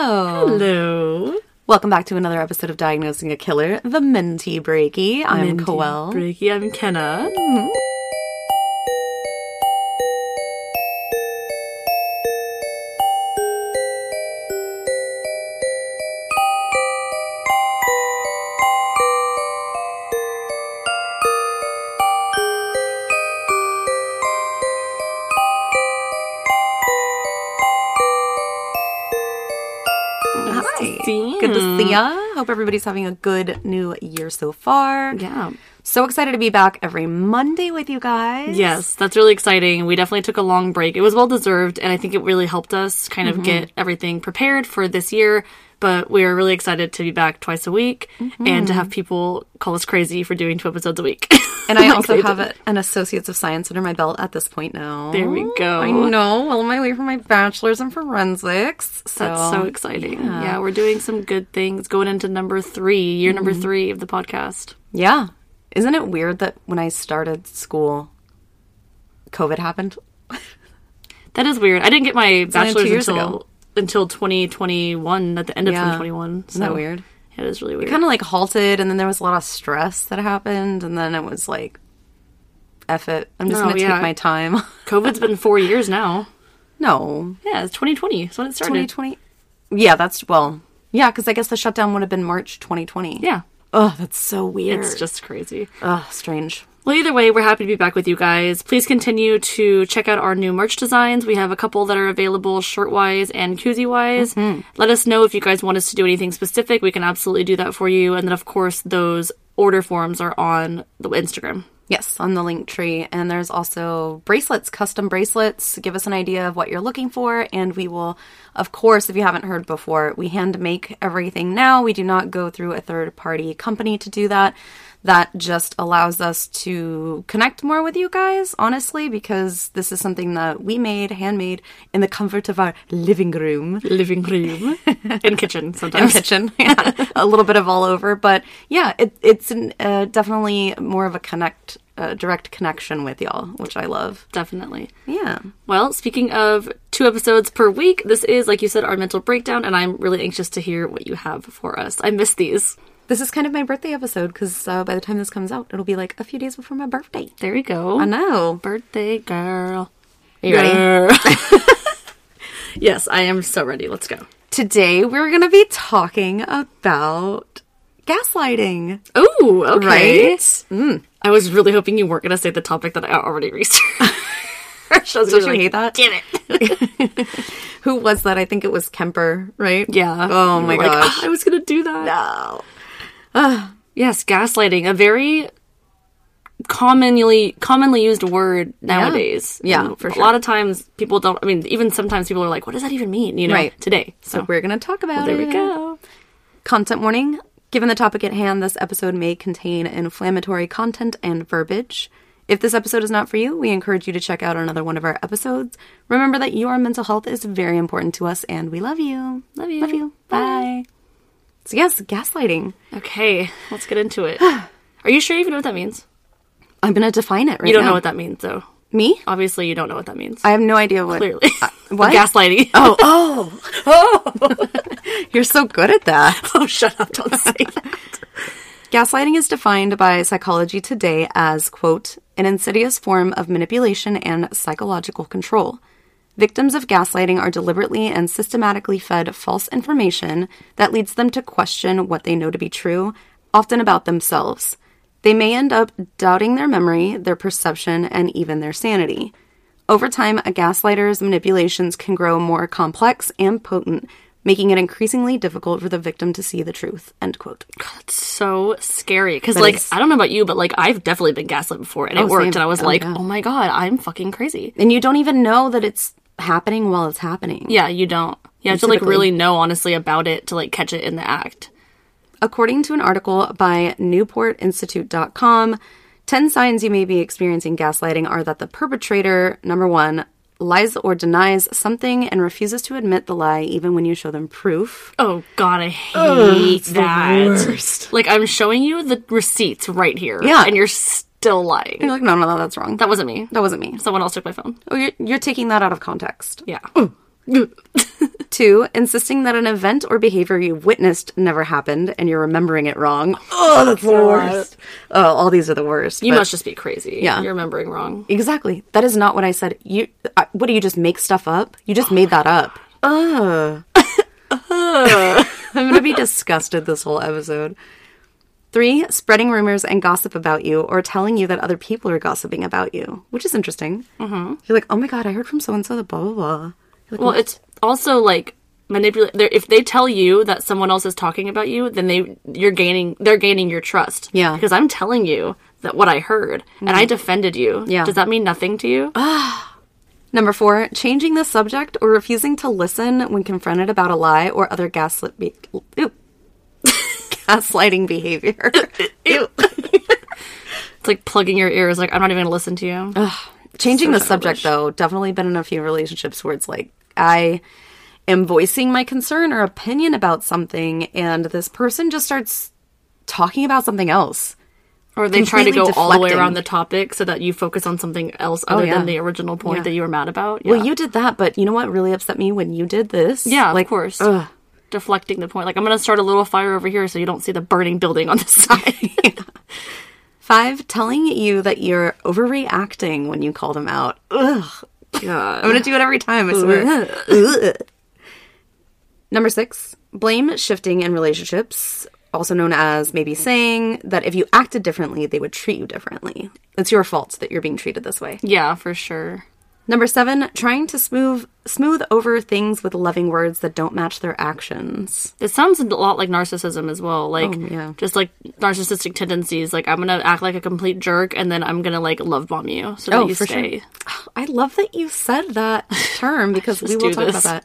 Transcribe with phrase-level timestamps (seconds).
[0.00, 0.46] Hello.
[0.46, 1.34] Hello.
[1.66, 5.24] Welcome back to another episode of Diagnosing a Killer, the Minty Breaky.
[5.26, 6.12] I'm Koelle.
[6.12, 7.28] Breaky, I'm Kenna.
[7.36, 7.87] Hi.
[32.38, 35.12] Hope everybody's having a good new year so far.
[35.12, 35.50] Yeah.
[35.88, 38.58] So excited to be back every Monday with you guys.
[38.58, 39.86] Yes, that's really exciting.
[39.86, 40.96] We definitely took a long break.
[40.98, 43.42] It was well deserved, and I think it really helped us kind of Mm-hmm.
[43.44, 45.44] get everything prepared for this year.
[45.80, 48.46] But we are really excited to be back twice a week Mm-hmm.
[48.46, 51.32] and to have people call us crazy for doing two episodes a week.
[51.70, 54.74] And I also have a, an Associates of Science under my belt at this point
[54.74, 55.10] now.
[55.12, 55.80] There we go.
[55.80, 56.44] I know.
[56.48, 59.04] Well on my way for my bachelor's in forensics.
[59.06, 60.22] So, That's so exciting.
[60.22, 60.58] Yeah.
[60.58, 63.62] we're doing some good things going into number three, year number Mm-hmm.
[63.62, 64.74] three of the podcast.
[64.92, 65.28] Yeah.
[65.78, 68.10] Isn't it weird that when I started school,
[69.30, 69.96] COVID happened?
[71.34, 71.82] That is weird.
[71.82, 73.46] I didn't get my two bachelor's years until ago.
[73.76, 75.80] until 2021 at the end of Yeah.
[75.82, 76.44] 2021.
[76.48, 77.04] Isn't that so weird?
[77.36, 77.86] It is really weird.
[77.88, 80.82] It Kind of like halted, and then there was a lot of stress that happened,
[80.82, 81.78] and then it was like,
[82.88, 83.30] F it.
[83.38, 83.92] I'm just oh, No, going to yeah.
[83.92, 84.56] take my time.
[84.86, 86.26] COVID's been four years now.
[86.80, 87.36] no.
[87.44, 88.24] Yeah, it's 2020.
[88.24, 88.88] That's when it started.
[88.88, 89.18] 2020?
[89.70, 93.20] Yeah, that's, well, yeah, because I guess the shutdown would have been March 2020.
[93.22, 94.80] Yeah, Oh, that's so weird.
[94.80, 95.68] it's just crazy.
[95.82, 96.64] Ugh, strange.
[96.84, 98.62] Well, either way, we're happy to be back with you guys.
[98.62, 101.26] Please continue to check out our new merch designs.
[101.26, 104.34] We have a couple that are available shirt wise and koozie wise.
[104.34, 104.62] Mm-hmm.
[104.78, 106.80] Let us know if you guys want us to do anything specific.
[106.80, 108.14] We can absolutely do that for you.
[108.14, 111.64] And then, of course, those order forms are on the Instagram.
[111.88, 113.08] Yes, on the link tree.
[113.10, 115.78] And there's also bracelets, custom bracelets.
[115.78, 117.48] Give us an idea of what you're looking for.
[117.52, 118.18] And we will,
[118.54, 121.82] of course, if you haven't heard before, we hand make everything now.
[121.82, 124.54] We do not go through a third party company to do that.
[125.04, 130.34] That just allows us to connect more with you guys, honestly, because this is something
[130.34, 131.62] that we made, handmade,
[131.94, 136.12] in the comfort of our living room Living room and kitchen and sometimes.
[136.12, 136.50] kitchen.
[136.58, 141.06] Yeah, a little bit of all over, but yeah, it, it's an, uh, definitely more
[141.06, 144.26] of a connect, uh, direct connection with y'all, which I love.
[144.32, 144.88] Definitely.
[145.06, 149.20] Yeah, Well, speaking of two episodes per week, this is, like you said, our mental
[149.20, 151.98] breakdown, and I'm really anxious to hear what you have for us.
[152.02, 152.76] I miss these.
[153.08, 155.66] this is kind of my birthday episode because uh, by the time this comes out,
[155.72, 157.28] it'll be like a few days before my birthday.
[157.40, 157.98] There you go.
[157.98, 158.54] I know.
[158.62, 159.90] Birthday girl.
[160.42, 161.14] Are you ready?
[162.80, 163.88] Yes, I am so ready.
[163.88, 164.24] Let's go.
[164.50, 167.62] Today we're gonna be talking about
[168.06, 169.00] gaslighting.
[169.16, 169.86] Oh, okay.
[169.86, 170.38] Right?
[170.70, 171.02] Mm.
[171.22, 173.82] I was really hoping you weren't going to say the topic that I already researched.
[175.12, 175.94] Don't you be hate that?
[175.94, 176.12] Damn
[176.48, 177.26] it.
[177.82, 178.38] Who was that?
[178.38, 179.86] I think it was Kemper, right?
[179.88, 180.28] Yeah.
[180.30, 181.04] Oh my like, gosh.
[181.06, 182.04] "Ah, I was going to do that.
[183.34, 183.64] No.
[183.94, 185.48] Yes, gaslighting, a very
[186.66, 189.60] commonly commonly used word nowadays.
[189.64, 191.38] Yeah, And for A lot of times people don't.
[191.42, 193.78] I mean, even sometimes people are like, "What does that even mean?" You know, Right.
[193.80, 194.14] today.
[194.22, 195.46] So So we're gonna talk about there it.
[195.46, 195.98] we go.
[196.64, 197.38] Content warning.
[197.70, 202.10] Given the topic at hand, this episode may contain inflammatory content and verbiage.
[202.46, 204.96] If this episode is not for you, we encourage you to check out another one
[204.96, 205.76] of our episodes.
[206.08, 209.42] Remember that your mental health is very important to us and we love you.
[209.54, 209.80] Love you.
[209.82, 210.12] Love you.
[210.28, 210.84] Bye.
[211.66, 212.72] So, yes, gaslighting.
[212.94, 214.40] Okay, let's get into it.
[215.04, 216.06] Are you sure you even know what that means?
[216.82, 217.66] I'm going to define it right now.
[217.66, 217.90] You don't now.
[217.90, 218.62] know what that means, though.
[218.90, 219.20] Me?
[219.26, 220.40] Obviously, you don't know what that means.
[220.44, 221.18] I have no idea what.
[221.18, 222.12] Clearly, uh, what?
[222.12, 222.70] gaslighting.
[222.74, 223.60] Oh, oh,
[224.40, 225.26] oh.
[225.32, 226.50] You're so good at that.
[226.54, 227.12] oh, shut up!
[227.12, 227.98] Don't say that.
[228.90, 235.26] Gaslighting is defined by Psychology Today as, quote, an insidious form of manipulation and psychological
[235.26, 235.78] control.
[236.38, 242.08] Victims of gaslighting are deliberately and systematically fed false information that leads them to question
[242.08, 243.12] what they know to be true,
[243.52, 244.78] often about themselves.
[245.28, 249.34] They may end up doubting their memory, their perception, and even their sanity.
[249.86, 254.08] Over time, a gaslighter's manipulations can grow more complex and potent,
[254.42, 257.12] making it increasingly difficult for the victim to see the truth.
[257.20, 257.66] End quote.
[258.00, 261.32] It's so scary because, like, is- I don't know about you, but like, I've definitely
[261.34, 262.44] been gaslit before, and it Oh, worked.
[262.44, 262.52] same.
[262.54, 263.14] And I was Oh, like, yeah.
[263.18, 267.06] "Oh my god, I'm fucking crazy." and you don't even know that it's happening while
[267.06, 267.66] it's happening.
[267.68, 268.38] Yeah, you don't.
[268.62, 271.30] You have to like really know honestly about it to like catch it in the
[271.30, 271.68] act.
[272.40, 275.78] According to an article by newportinstitute.com,
[276.26, 280.24] 10 signs you may be experiencing gaslighting are that the perpetrator, number one,
[280.60, 284.48] lies or denies something and refuses to admit the lie even when you show them
[284.48, 285.14] proof.
[285.18, 288.08] Oh god, I hate that.
[288.12, 290.40] Like I'm showing you the receipts right here.
[290.42, 290.64] Yeah.
[290.66, 291.98] And you're still lying.
[292.00, 292.96] You're like, no, no, no, that's wrong.
[292.96, 293.48] That wasn't me.
[293.52, 293.98] That wasn't me.
[293.98, 294.78] Someone else took my phone.
[294.90, 296.62] Oh, you're, you're taking that out of context.
[296.66, 296.80] Yeah.
[298.50, 302.96] Two, insisting that an event or behavior you witnessed never happened and you're remembering it
[302.96, 303.36] wrong.
[303.52, 304.76] Oh, that's the worst.
[305.10, 306.22] Oh, all these are the worst.
[306.22, 307.20] You but- must just be crazy.
[307.22, 307.40] Yeah.
[307.42, 308.24] You're remembering wrong.
[308.28, 308.84] Exactly.
[308.92, 309.76] That is not what I said.
[309.82, 311.76] You, uh, what do you just make stuff up?
[311.84, 312.78] You just made that up.
[313.02, 313.84] Ugh.
[314.70, 315.44] I'm
[315.74, 317.76] gonna be disgusted this whole episode.
[318.72, 322.64] Three, spreading rumors and gossip about you or telling you that other people are gossiping
[322.64, 324.04] about you, which is interesting.
[324.18, 324.54] Mm-hmm.
[324.64, 326.72] You're like, oh my god, I heard from so and so that blah blah blah.
[327.10, 328.54] Like, Well, it's also like
[328.88, 329.34] manipulate.
[329.34, 333.16] If they tell you that someone else is talking about you, then they you're gaining
[333.20, 334.30] they're gaining your trust.
[334.32, 334.54] Yeah.
[334.54, 337.08] because I'm telling you that what I heard and I mm-hmm.
[337.08, 337.84] defended you.
[337.86, 338.04] Yeah.
[338.04, 339.12] does that mean nothing to you?
[339.14, 339.76] Ah.
[340.30, 344.70] Number four, changing the subject or refusing to listen when confronted about a lie or
[344.70, 345.54] other gaslit be-
[347.48, 348.70] gaslighting behavior.
[349.24, 349.48] Ew.
[350.98, 351.96] It's like plugging your ears.
[351.96, 353.12] Like I'm not even gonna listen to you.
[353.78, 357.60] Changing So the subject though, definitely been in a few relationships where it's like I
[358.26, 362.72] am voicing my concern or opinion about something and this person just starts
[363.26, 364.56] talking about something else.
[365.16, 367.52] Or they try to go completely all the way around the topic so that you
[367.52, 368.94] focus on something else other oh, yeah.
[368.98, 369.82] than the original point Yeah.
[369.84, 370.64] that you were mad about.
[370.64, 373.44] Well, you did that, but you know what really upset me when you did this?
[373.46, 374.20] yeah, like of course.
[374.20, 374.46] ugh.
[374.90, 375.66] Deflecting the point.
[375.66, 377.98] Like I'm gonna start a little fire over here so you don't see the burning
[377.98, 378.94] building on the side.
[380.48, 384.18] Five, telling you that you're overreacting when you call them out.
[384.30, 384.64] Ugh.
[385.20, 385.62] God.
[385.62, 387.10] I'm gonna do it every time, I swear.
[387.28, 387.76] Ugh.
[389.30, 394.82] Number six, blame shifting in relationships, also known as maybe saying that if you acted
[394.82, 396.48] differently, they would treat you differently.
[396.78, 398.38] It's your fault that you're being treated this way.
[398.40, 399.44] Yeah, for sure.
[399.90, 404.38] Number seven, trying to smooth smooth over things with loving words that don't match their
[404.40, 405.34] actions.
[405.40, 407.22] It sounds a lot like narcissism as well.
[407.24, 407.92] Oh, like, Oh, yeah.
[407.96, 408.30] just like
[408.60, 409.72] narcissistic tendencies.
[409.72, 412.68] Like, I'm gonna act like a complete jerk, and then I'm gonna like love bomb
[412.68, 413.80] you so that Oh, you for sure.
[414.36, 417.40] I love that you said that term because we will talk this.
[417.44, 417.64] about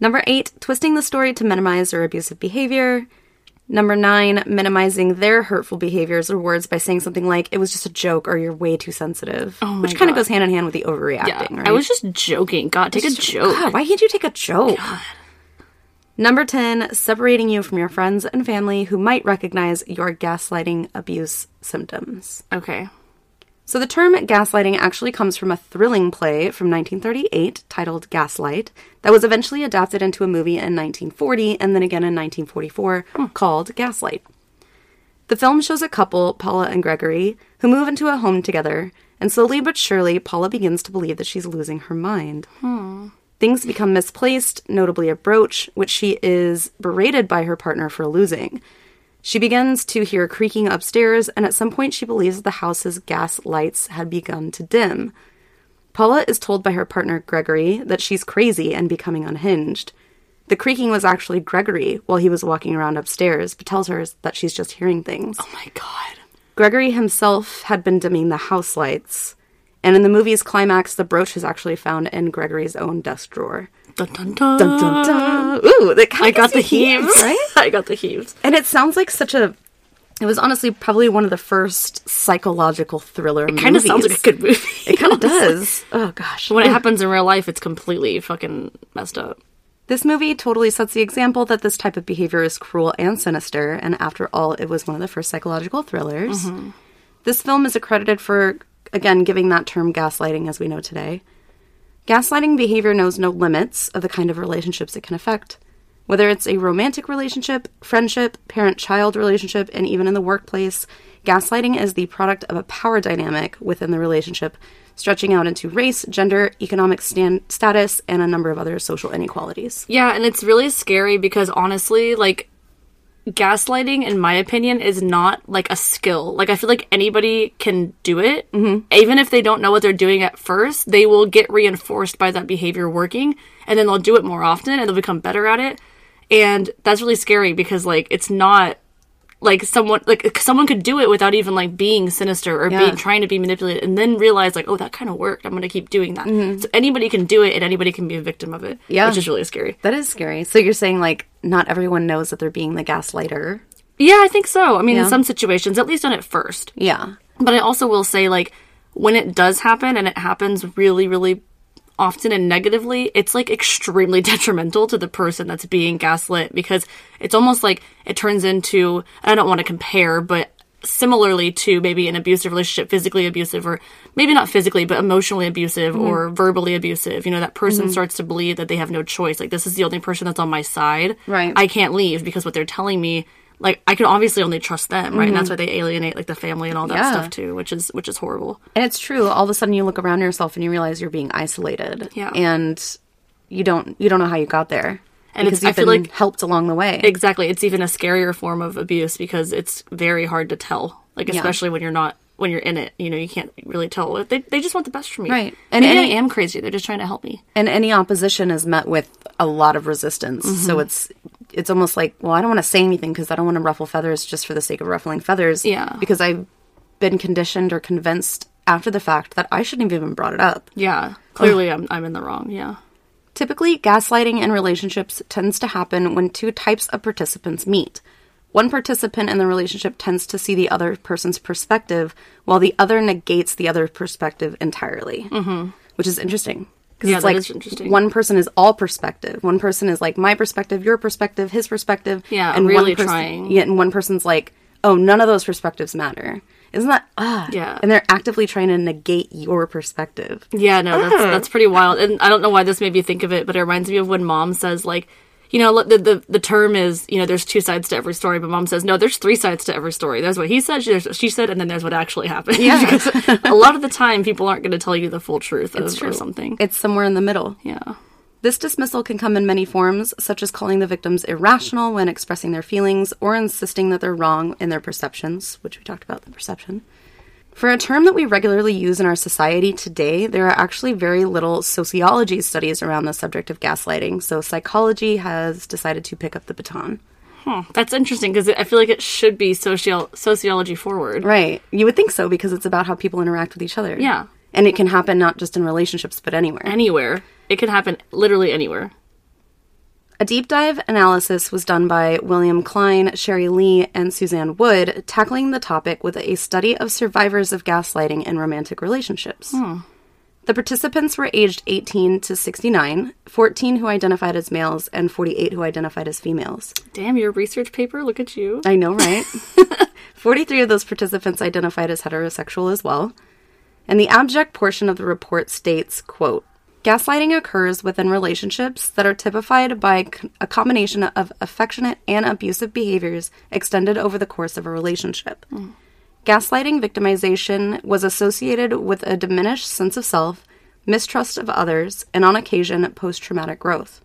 [0.00, 3.06] Number eight, twisting the story to minimize their abusive behavior.
[3.68, 7.84] Number nine, minimizing their hurtful behaviors or words by saying something like, it was just
[7.84, 9.58] a joke or you're way too sensitive.
[9.60, 11.68] Oh which kind of goes hand in hand with the overreacting, Yeah, right?
[11.68, 12.68] I was just joking.
[12.68, 13.56] God, take a joke.
[13.56, 14.78] God, why can't you take a joke?
[16.16, 21.48] Number 10, separating you from your friends and family who might recognize your gaslighting abuse
[21.60, 22.42] symptoms.
[22.52, 22.88] Okay.
[23.68, 28.70] So the term gaslighting actually comes from a thrilling play from 1938 titled Gaslight
[29.02, 33.26] that was eventually adapted into a movie in 1940 and then again in 1944 hmm.
[33.26, 34.22] called Gaslight.
[35.26, 39.32] The film shows a couple, Paula and Gregory, who move into a home together, and
[39.32, 42.46] slowly but surely Paula begins to believe that she's losing her mind.
[42.60, 43.08] Hmm.
[43.40, 48.62] Things become misplaced, notably a brooch, which she is berated by her partner for losing.
[49.26, 53.44] She begins to hear creaking upstairs, and at some point she believes the house's gas
[53.44, 55.12] lights had begun to dim.
[55.92, 59.92] Paula is told by her partner Gregory that she's crazy and becoming unhinged.
[60.46, 64.36] The creaking was actually Gregory while he was walking around upstairs, but tells her that
[64.36, 65.38] she's just hearing things.
[65.40, 66.20] Oh my god.
[66.54, 69.34] Gregory himself had been dimming the house lights,
[69.82, 73.70] and in the movie's climax, the brooch is actually found in Gregory's own desk drawer.
[73.96, 74.58] Dun dun dun.
[74.58, 75.60] Dun, dun, dun.
[75.64, 77.12] Ooh, that kind I of got the you heaves.
[77.16, 77.46] right?
[77.56, 78.34] I got the heaves.
[78.44, 79.54] And it sounds like such a.
[80.20, 83.58] It was honestly probably one of the first psychological thriller movies.
[83.60, 84.90] It Kind of sounds like a good movie.
[84.90, 85.84] It kind of does.
[85.92, 86.50] Oh gosh.
[86.50, 89.40] when it happens in real life, it's completely fucking messed up.
[89.88, 93.72] This movie totally sets the example that this type of behavior is cruel and sinister,
[93.74, 96.44] and after all, it was one of the first psychological thrillers.
[96.46, 96.70] Mm-hmm.
[97.24, 98.58] This film is accredited for,
[98.92, 101.22] again, giving that term gaslighting as we know today.
[102.06, 105.58] Gaslighting behavior knows no limits of the kind of relationships it can affect.
[106.06, 110.86] Whether it's a romantic relationship, friendship, parent child relationship, and even in the workplace,
[111.24, 114.56] gaslighting is the product of a power dynamic within the relationship,
[114.94, 119.84] stretching out into race, gender, economic stan- status, and a number of other social inequalities.
[119.88, 122.48] Yeah, and it's really scary because honestly, like
[123.26, 126.34] gaslighting in my opinion is not like a skill.
[126.34, 128.50] Like I feel like anybody can do it.
[128.52, 128.86] Mm-hmm.
[128.92, 132.30] Even if they don't know what they're doing at first, they will get reinforced by
[132.30, 133.34] that behavior working
[133.66, 135.80] and then they'll do it more often and they'll become better at it.
[136.30, 138.78] And that's really scary because like it's not
[139.46, 142.80] like someone like someone could do it without even like being sinister or Yeah.
[142.80, 145.52] being trying to be manipulated and then realize like oh that kind of worked i'm
[145.54, 146.26] gonna keep doing that
[146.60, 148.92] so anybody can do it and anybody can be a victim of it Mm-hmm.
[148.92, 149.08] Yeah.
[149.08, 150.44] which is really scary That is scary.
[150.44, 153.60] So you're saying like not everyone knows that they're being the gaslighter.
[153.98, 154.76] Yeah, I think so.
[154.76, 155.04] I mean, Yeah.
[155.04, 156.72] in some situations, at least on it first.
[156.74, 157.14] Yeah.
[157.40, 158.52] But I also will say, like,
[158.92, 161.42] when it does happen and it happens really, really
[161.98, 166.86] often and negatively, it's like extremely detrimental to the person that's being gaslit because
[167.20, 170.52] it's almost like it turns into, I don't want to compare, but
[170.84, 173.80] similarly to maybe an abusive relationship, physically abusive, or
[174.14, 176.04] maybe not physically, but emotionally abusive Mm-hmm.
[176.04, 177.26] or verbally abusive.
[177.26, 179.40] You know, that person starts to believe that they have no choice.
[179.40, 181.16] Like, this is the only person that's on my side.
[181.26, 181.52] Right.
[181.56, 183.26] I can't leave because what they're telling me.
[183.58, 185.28] Like I can obviously only trust them, right?
[185.28, 187.02] And that's why they alienate like the family and all that Mm-hmm.
[187.04, 187.12] Yeah.
[187.12, 188.60] stuff too, which is which is horrible.
[188.74, 189.26] And it's true.
[189.28, 192.10] All of a sudden, you look around yourself and you realize you're being isolated.
[192.14, 192.30] Yeah.
[192.34, 192.82] And
[193.48, 195.00] you don't you don't know how you got there.
[195.34, 197.00] And it's- I you've feel been like- helped along the way.
[197.04, 197.48] Exactly.
[197.48, 201.02] It's even a scarier form of abuse because it's very hard to tell.
[201.14, 204.22] Like especially when you're not when you're in it, you know, you can't really tell.
[204.24, 205.30] They they just want the best for me.
[205.30, 205.54] Right.
[205.72, 206.60] And And maybe any- I am crazy.
[206.60, 207.42] They're just trying to help me.
[207.54, 209.08] and any opposition is met with
[209.40, 210.44] a lot of resistance.
[210.44, 210.66] Mm-hmm.
[210.66, 211.08] So it's
[211.56, 213.62] it's almost like, well, I don't want to say anything because I don't want to
[213.62, 215.64] ruffle feathers just for the sake of ruffling feathers.
[215.64, 215.96] Yeah.
[215.98, 216.46] Because I've
[217.00, 220.70] been conditioned or convinced after the fact that I shouldn't have even brought it up.
[220.74, 221.14] Yeah.
[221.34, 222.50] Clearly I'm I'm in the wrong.
[222.50, 222.76] Yeah.
[223.34, 228.00] Typically, gaslighting in relationships tends to happen when two types of participants meet.
[228.52, 232.14] One participant in the relationship tends to see the other person's perspective,
[232.46, 235.68] while the other negates the other perspective entirely, mm-hmm.
[235.96, 236.66] which is interesting.
[236.98, 237.90] Because Yeah, it's like interesting.
[237.90, 239.42] one person is all perspective.
[239.42, 242.22] One person is like my perspective, your perspective, his perspective.
[242.30, 243.50] Yeah, and really one person, trying.
[243.50, 246.40] Yeah, and one person's like, oh, none of those perspectives matter.
[246.72, 247.48] Isn't that ah?
[247.52, 247.78] Yeah.
[247.82, 250.48] And they're actively trying to negate your perspective.
[250.52, 251.98] Yeah, no, that's that's pretty wild.
[251.98, 253.96] And I don't know why this made me think of it, but it reminds me
[253.98, 255.08] of when mom says like,
[255.56, 258.38] you know, the the, the term is, you know, there's two sides to every story,
[258.38, 260.20] but mom says, no, there's three sides to every story.
[260.20, 262.58] There's what he said, there's she said, and then there's what actually happened.
[262.58, 262.78] Yeah.
[262.84, 265.74] because a lot of the time people aren't going to tell you the full truth
[265.74, 266.10] of, true.
[266.10, 266.58] of something.
[266.60, 267.56] It's somewhere in the middle.
[267.62, 267.94] yeah.
[268.42, 272.52] This dismissal can come in many forms, such as calling the victims irrational when expressing
[272.52, 276.30] their feelings or insisting that they're wrong in their perceptions, which we talked about the
[276.30, 276.82] perception.
[277.56, 281.24] For a term that we regularly use in our society today, there are actually very
[281.24, 286.44] little sociology studies around the subject of gaslighting, so psychology has decided to pick up
[286.44, 287.00] the baton.
[287.44, 287.62] Huh.
[287.72, 291.24] That's interesting because I feel like it should be socio- sociology forward.
[291.24, 291.62] Right.
[291.70, 293.98] You would think so because it's about how people interact with each other.
[293.98, 294.26] Yeah.
[294.52, 296.66] And it can happen not just in relationships, but anywhere.
[296.66, 297.24] Anywhere.
[297.48, 298.90] It can happen literally anywhere.
[300.18, 305.50] A deep dive analysis was done by William Klein, Sherry Lee, and Suzanne Wood, tackling
[305.50, 309.50] the topic with a study of survivors of gaslighting in romantic relationships.
[309.50, 309.80] Hmm.
[310.46, 315.62] The participants were aged 18 to 69, 14 who identified as males, and 48 who
[315.62, 316.72] identified as females.
[316.94, 318.02] Damn, your research paper.
[318.02, 318.62] Look at you.
[318.64, 319.24] I know, right?
[320.14, 323.12] 43 of those participants identified as heterosexual as well.
[323.86, 326.46] And the abject portion of the report states, quote,
[326.86, 330.06] Gaslighting occurs within relationships that are typified by
[330.40, 335.44] a combination of affectionate and abusive behaviors extended over the course of a relationship.
[335.50, 335.70] Hmm.
[336.24, 340.44] Gaslighting victimization was associated with a diminished sense of self,
[340.86, 344.00] mistrust of others, and on occasion, post traumatic growth.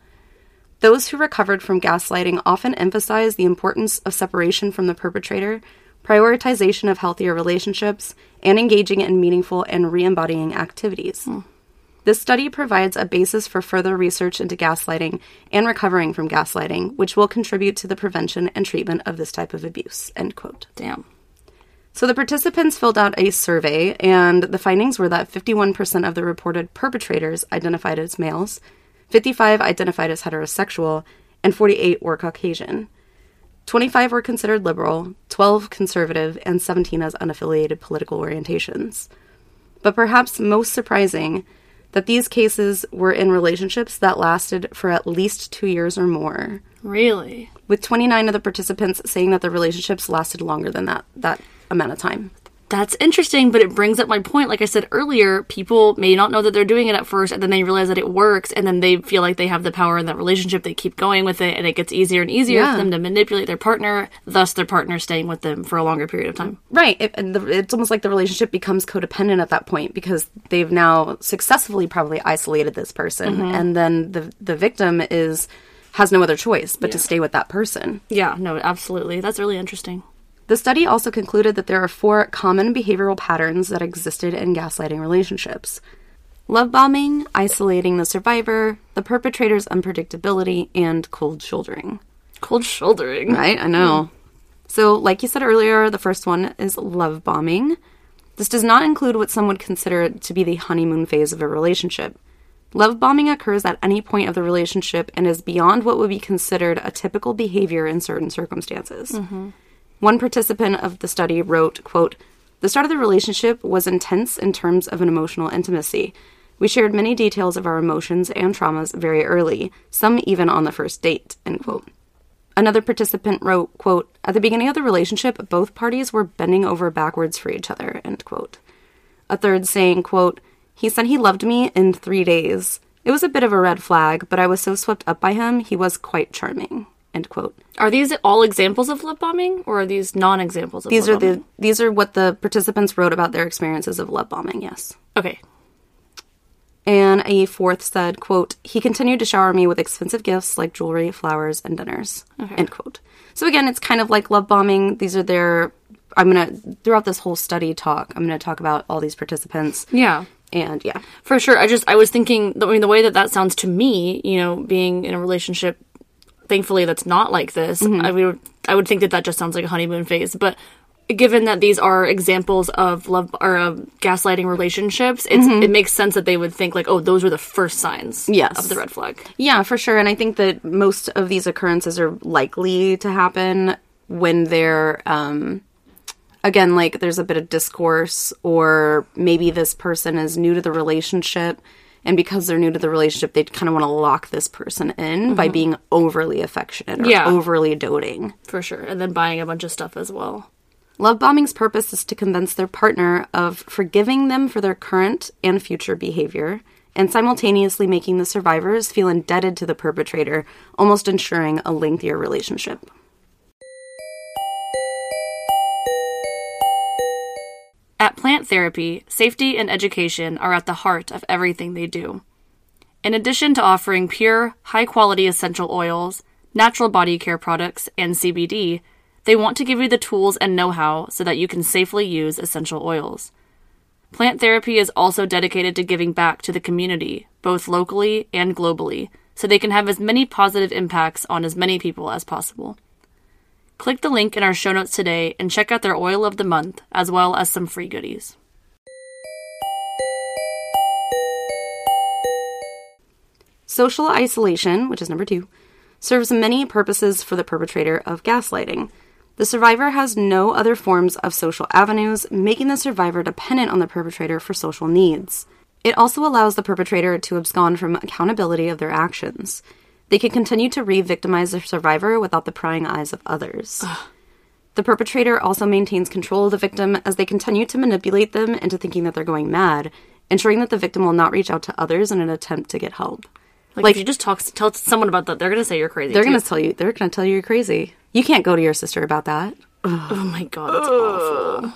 [0.79, 5.61] Those who recovered from gaslighting often emphasize the importance of separation from the perpetrator,
[6.03, 11.25] prioritization of healthier relationships, and engaging in meaningful and re embodying activities.
[11.25, 11.41] Hmm.
[12.03, 15.19] This study provides a basis for further research into gaslighting
[15.51, 19.53] and recovering from gaslighting, which will contribute to the prevention and treatment of this type
[19.53, 20.11] of abuse.
[20.15, 20.65] End quote.
[20.75, 21.05] Damn.
[21.93, 26.23] So the participants filled out a survey, and the findings were that 51% of the
[26.23, 28.61] reported perpetrators identified as males,
[29.09, 31.03] 55 identified as heterosexual,
[31.43, 32.87] and 48 were Caucasian.
[33.65, 39.07] 25 were considered liberal, 12 conservative, and 17 as unaffiliated political orientations.
[39.83, 41.45] But perhaps most surprising,
[41.93, 46.61] that these cases were in relationships that lasted for at least two years or more,
[46.83, 47.49] Really?
[47.67, 51.91] with 29 of the participants saying that the relationships lasted longer than that, that amount
[51.91, 52.31] of time.
[52.71, 54.47] That's interesting, but it brings up my point.
[54.47, 57.43] Like I said earlier, people may not know that they're doing it at first, and
[57.43, 59.97] then they realize that it works, and then they feel like they have the power
[59.97, 60.63] in that relationship.
[60.63, 62.71] They keep going with it, and it gets easier and easier Yeah.
[62.71, 66.07] for them to manipulate their partner, thus, their partner staying with them for a longer
[66.07, 66.59] period of time.
[66.69, 66.95] Right.
[67.01, 70.71] It, and the, it's almost like the relationship becomes codependent at that point because they've
[70.71, 73.53] now successfully probably isolated this person, mm-hmm.
[73.53, 75.49] and then the the victim is
[75.93, 77.99] has no other choice but to stay with that person.
[78.07, 79.19] Yeah, no, absolutely.
[79.19, 80.03] That's really interesting.
[80.51, 84.99] The study also concluded that there are four common behavioral patterns that existed in gaslighting
[84.99, 85.79] relationships.
[86.49, 92.01] Love bombing, isolating the survivor, the perpetrator's unpredictability, and cold shouldering.
[92.41, 93.31] Cold shouldering.
[93.31, 93.57] Right?
[93.57, 94.09] I know.
[94.67, 97.77] So, like you said earlier, the first one is love bombing.
[98.35, 101.47] This does not include what some would consider to be the honeymoon phase of a
[101.47, 102.19] relationship.
[102.73, 106.19] Love bombing occurs at any point of the relationship and is beyond what would be
[106.19, 109.13] considered a typical behavior in certain circumstances.
[109.13, 109.51] Mm-hmm.
[110.01, 112.15] One participant of the study wrote, quote,
[112.61, 116.15] The start of the relationship was intense in terms of an emotional intimacy.
[116.57, 120.71] We shared many details of our emotions and traumas very early, some even on the
[120.71, 121.87] first date, end quote.
[122.57, 126.89] Another participant wrote, quote, At the beginning of the relationship, both parties were bending over
[126.89, 128.57] backwards for each other, end quote.
[129.29, 130.39] A third saying, quote,
[130.73, 132.79] He said he loved me in three days.
[133.05, 135.33] It was a bit of a red flag, but I was so swept up by
[135.33, 137.57] him, he was quite charming, end quote.
[137.77, 141.19] Are these all examples of love bombing, or are these non-examples of These love are
[141.19, 141.45] the bombing?
[141.59, 144.93] these are what the participants wrote about their experiences of love bombing, yes.
[145.17, 145.39] Okay.
[146.85, 151.11] And a fourth said, quote, he continued to shower me with expensive gifts like jewelry,
[151.11, 152.99] flowers, and dinners, end quote.
[153.33, 154.97] So again, it's kind of like love bombing.
[154.97, 155.73] These are their,
[156.17, 159.15] I'm going to, throughout this whole study talk, I'm going to talk about all these
[159.15, 159.85] participants.
[159.91, 160.25] Yeah.
[160.53, 161.57] And yeah, For sure.
[161.57, 162.61] I just I was thinking.
[162.61, 165.77] I mean, the way that that sounds to me, you know, being in a relationship,
[166.51, 167.81] thankfully that's not like this.
[167.81, 170.35] I would I would think that that just sounds like a honeymoon phase.
[170.35, 170.55] But
[171.07, 173.71] given that these are examples of love or uh,
[174.05, 177.37] gaslighting relationships, it's it makes sense that they would think like, oh, those were the
[177.55, 178.59] first signs Yes.
[178.59, 179.15] of the red flag.
[179.37, 179.97] Yeah, for sure.
[179.97, 183.75] And I think that most of these occurrences are likely to happen
[184.07, 185.61] when they're, um,
[186.43, 190.71] again, like there's a bit of discourse, or maybe this person is new to the
[190.71, 191.59] relationship.
[192.03, 194.91] And because they're new to the relationship, they kind of want to lock this person
[194.91, 195.53] in by mm-hmm.
[195.53, 197.27] being overly affectionate or Yeah.
[197.27, 198.33] overly doting.
[198.43, 198.81] For sure.
[198.81, 200.49] And then buying a bunch of stuff as well.
[200.97, 205.61] Love bombing's purpose is to convince their partner of forgiving them for their current and
[205.61, 206.61] future behavior,
[206.95, 210.45] and simultaneously making the survivors feel indebted to the perpetrator,
[210.77, 212.89] almost ensuring a lengthier relationship.
[218.21, 222.21] Plant Therapy, safety and education are at the heart of everything they do.
[223.03, 226.21] In addition to offering pure, high quality essential oils,
[226.53, 228.81] natural body care products, and CBD,
[229.23, 232.05] they want to give you the tools and know how so that you can safely
[232.05, 233.31] use essential oils.
[234.11, 239.09] Plant Therapy is also dedicated to giving back to the community, both locally and globally,
[239.33, 242.77] so they can have as many positive impacts on as many people as possible.
[243.81, 246.43] Click the link in our show notes today and check out their oil of the
[246.43, 248.37] month, as well as some free goodies.
[253.65, 255.47] Social isolation, which is number two,
[255.99, 258.91] serves many purposes for the perpetrator of gaslighting.
[259.37, 263.87] The survivor has no other forms of social avenues, making the survivor dependent on the
[263.87, 265.47] perpetrator for social needs.
[265.83, 269.63] It also allows the perpetrator to abscond from accountability of their actions.
[270.11, 273.81] They can continue to re victimize the survivor without the prying eyes of others.
[274.75, 278.77] The perpetrator also maintains control of the victim as they continue to manipulate them into
[278.77, 279.89] thinking that they're going mad,
[280.29, 282.91] ensuring that the victim will not reach out to others in an attempt to get
[282.93, 283.25] help.
[283.75, 286.13] Like, Like- if you just talk, tell someone about that, they're gonna say you're crazy.
[286.13, 286.29] They're too.
[286.29, 286.73] gonna tell you.
[286.73, 287.93] They're gonna tell you you're crazy.
[288.11, 289.55] You can't go to your sister about that.
[289.85, 291.73] Oh my god, that's awful.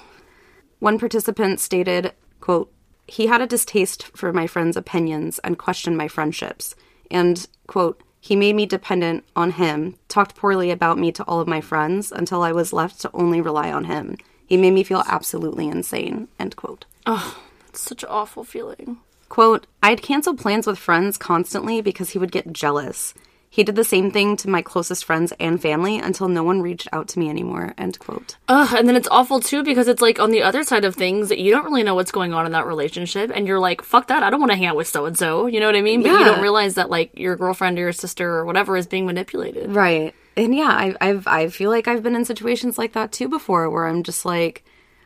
[0.79, 2.69] One participant stated, "quote
[3.07, 6.75] He had a distaste for my friends' opinions and questioned my friendships,
[7.09, 11.47] and quote He made me dependent on him, talked poorly about me to all of
[11.47, 14.17] my friends until I was left to only rely on him.
[14.47, 16.85] He made me feel absolutely insane." End quote.
[17.05, 18.97] It's such an awful feeling.
[19.29, 23.13] Quote, I'd cancel plans with friends constantly because he would get jealous.
[23.55, 26.89] He did the same thing to my closest friends and family until no one reached
[26.91, 27.73] out to me anymore.
[27.77, 28.35] End quote.
[28.49, 31.29] Ugh, and then it's awful too because it's like on the other side of things
[31.29, 34.07] that you don't really know what's going on in that relationship, and you're like, "Fuck
[34.07, 34.23] that!
[34.23, 36.03] I don't want to hang out with so and so." You know what I mean?
[36.03, 39.05] But you don't realize that like your girlfriend or your sister or whatever is being
[39.05, 39.73] manipulated.
[39.73, 40.13] Right.
[40.35, 43.69] And yeah, I, I've I feel like I've been in situations like that too before,
[43.69, 44.65] where I'm just like,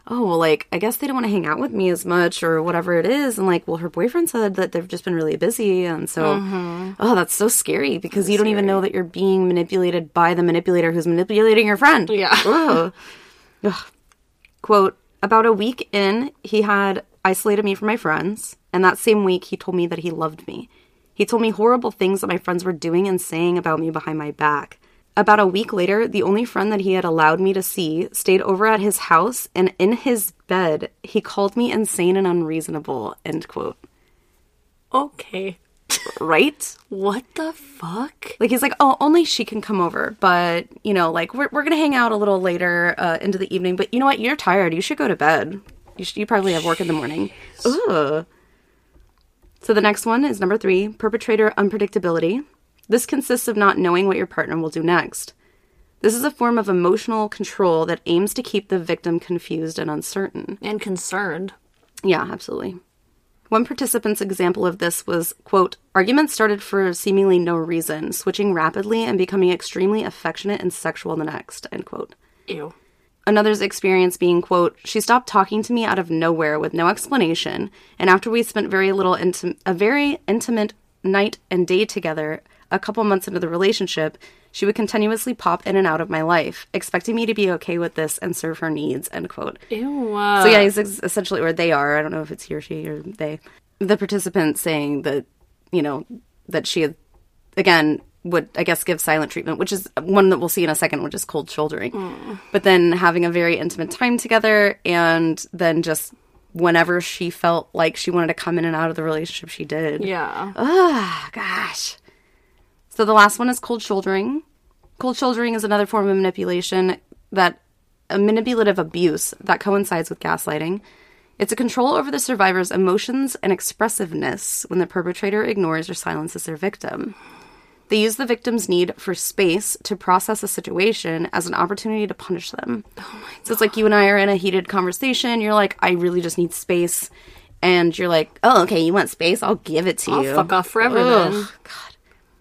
[0.10, 2.44] oh, well, like I guess they don't want to hang out with me as much
[2.44, 5.36] or whatever it is, and like, well, her boyfriend said that they've just been really
[5.36, 6.94] busy, and so, mm-hmm.
[7.00, 10.44] oh, that's so scary because you don't even know that you're being manipulated by the
[10.44, 12.10] manipulator who's manipulating your friend.
[12.10, 13.76] Yeah.
[14.62, 19.24] Quote, about a week in, he had isolated me from my friends, and that same
[19.24, 20.70] week he told me that he loved me.
[21.14, 24.18] He told me horrible things that my friends were doing and saying about me behind
[24.18, 24.80] my back.
[25.18, 28.42] About a week later, the only friend that he had allowed me to see stayed
[28.42, 33.16] over at his house, and in his bed, he called me insane and unreasonable.
[33.26, 33.78] End quote.
[34.94, 35.58] Okay.
[36.20, 36.78] Right?
[36.90, 38.34] What the fuck?
[38.40, 41.64] Like he's like, oh, only she can come over, but you know, like we're we're
[41.64, 43.76] gonna hang out a little later uh, into the evening.
[43.76, 44.20] But you know what?
[44.20, 44.74] You're tired.
[44.74, 45.60] You should go to bed.
[45.98, 47.32] You should, you probably have work in the morning.
[47.66, 48.26] Ugh.
[49.62, 52.46] So the next one is number three: perpetrator unpredictability.
[52.90, 55.34] This consists of not knowing what your partner will do next.
[56.02, 59.90] This is a form of emotional control that aims to keep the victim confused and
[59.92, 60.58] uncertain.
[60.62, 61.54] And concerned.
[62.04, 62.80] Yeah, absolutely.
[63.50, 69.04] One participant's example of this was, quote, arguments started for seemingly no reason, switching rapidly
[69.04, 72.16] and becoming extremely affectionate and sexual the next, end quote.
[72.48, 72.74] Ew.
[73.26, 77.70] Another's experience being, quote, she stopped talking to me out of nowhere with no explanation,
[77.98, 80.74] and after we spent very little intim- a very intimate
[81.04, 82.42] night and day together,
[82.72, 84.18] a couple months into the relationship,
[84.52, 87.78] She would continuously pop in and out of my life, expecting me to be okay
[87.78, 89.60] with this and serve her needs, end quote.
[89.70, 90.08] Ew.
[90.10, 91.98] So yeah, he's essentially, where they are.
[91.98, 93.40] I don't know if it's he or she or they.
[93.80, 95.26] The participant saying that,
[95.72, 96.06] you know,
[96.48, 96.96] that she had,
[97.58, 100.76] again, would I guess give silent treatment, which is one that we'll see in a
[100.76, 102.40] second, which is cold shouldering.
[102.52, 106.14] But then having a very intimate time together, and then just
[106.54, 109.64] whenever she felt like she wanted to come in and out of the relationship, she
[109.64, 110.04] did.
[110.04, 110.52] yeah.
[110.56, 111.98] Ah, gosh.
[113.00, 114.44] So the last one is cold shouldering.
[114.98, 116.98] Cold shouldering is another form of manipulation
[117.32, 117.62] that
[118.10, 120.82] a manipulative abuse that coincides with gaslighting.
[121.38, 126.44] It's a control over the survivor's emotions and expressiveness when the perpetrator ignores or silences
[126.44, 127.16] their victim.
[127.88, 132.14] They use the victim's need for space to process a situation as an opportunity to
[132.14, 132.84] punish them.
[133.44, 135.40] so it's like you and I are in a heated conversation.
[135.40, 137.10] You're like, I really just need space.
[137.62, 139.42] And you're like, oh, okay, you want space?
[139.42, 140.18] I'll give it to you.
[140.18, 140.36] I'll you.
[140.36, 141.48] fuck off forever Ugh, then.
[141.64, 141.96] God.